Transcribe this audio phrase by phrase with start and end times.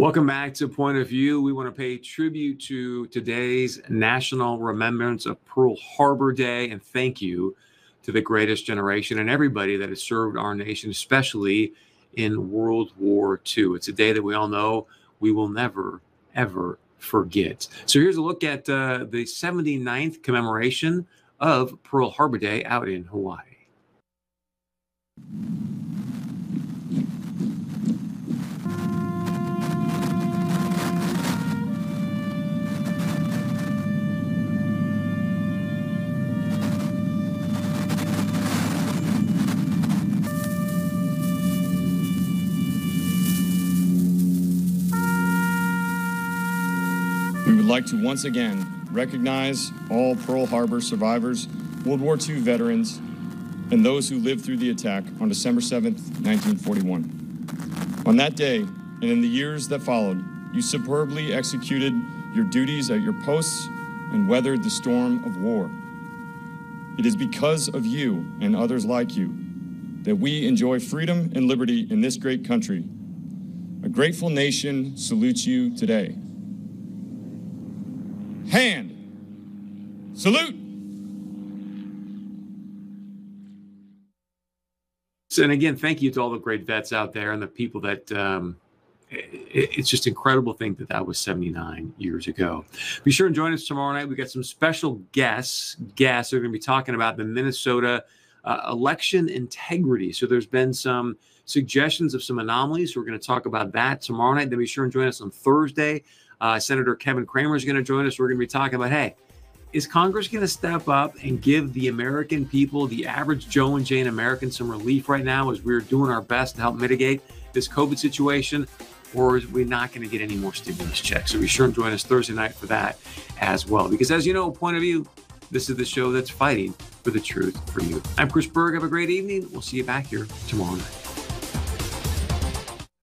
[0.00, 1.42] Welcome back to Point of View.
[1.42, 7.20] We want to pay tribute to today's National Remembrance of Pearl Harbor Day and thank
[7.20, 7.54] you
[8.04, 11.74] to the greatest generation and everybody that has served our nation, especially
[12.14, 13.74] in World War II.
[13.74, 14.86] It's a day that we all know
[15.20, 16.00] we will never,
[16.34, 17.68] ever forget.
[17.84, 21.06] So here's a look at uh, the 79th commemoration
[21.40, 23.49] of Pearl Harbor Day out in Hawaii.
[47.70, 51.46] Like to once again recognize all Pearl Harbor survivors,
[51.84, 52.96] World War II veterans,
[53.70, 58.02] and those who lived through the attack on December 7, 1941.
[58.06, 60.20] On that day, and in the years that followed,
[60.52, 61.92] you superbly executed
[62.34, 63.68] your duties at your posts
[64.12, 65.70] and weathered the storm of war.
[66.98, 69.32] It is because of you and others like you
[70.02, 72.82] that we enjoy freedom and liberty in this great country.
[73.84, 76.16] A grateful nation salutes you today.
[78.50, 78.96] Hand.
[80.14, 80.56] Salute.
[85.30, 87.80] So, And again, thank you to all the great vets out there and the people
[87.82, 88.10] that.
[88.12, 88.56] Um,
[89.10, 92.64] it, it's just incredible think that that was 79 years ago.
[93.02, 94.08] Be sure and join us tomorrow night.
[94.08, 95.76] We got some special guests.
[95.96, 98.04] Guests are going to be talking about the Minnesota
[98.44, 100.12] uh, election integrity.
[100.12, 102.96] So there's been some suggestions of some anomalies.
[102.96, 104.50] We're going to talk about that tomorrow night.
[104.50, 106.02] Then be sure and join us on Thursday
[106.40, 108.18] uh, Senator Kevin Cramer is going to join us.
[108.18, 109.14] We're going to be talking about hey,
[109.72, 113.86] is Congress going to step up and give the American people, the average Joe and
[113.86, 117.68] Jane American, some relief right now as we're doing our best to help mitigate this
[117.68, 118.66] COVID situation?
[119.14, 121.32] Or are we not going to get any more stimulus checks?
[121.32, 122.98] So be sure and join us Thursday night for that
[123.40, 123.88] as well.
[123.88, 125.06] Because as you know, point of view,
[125.50, 128.02] this is the show that's fighting for the truth for you.
[128.18, 128.74] I'm Chris Berg.
[128.74, 129.48] Have a great evening.
[129.52, 130.99] We'll see you back here tomorrow night.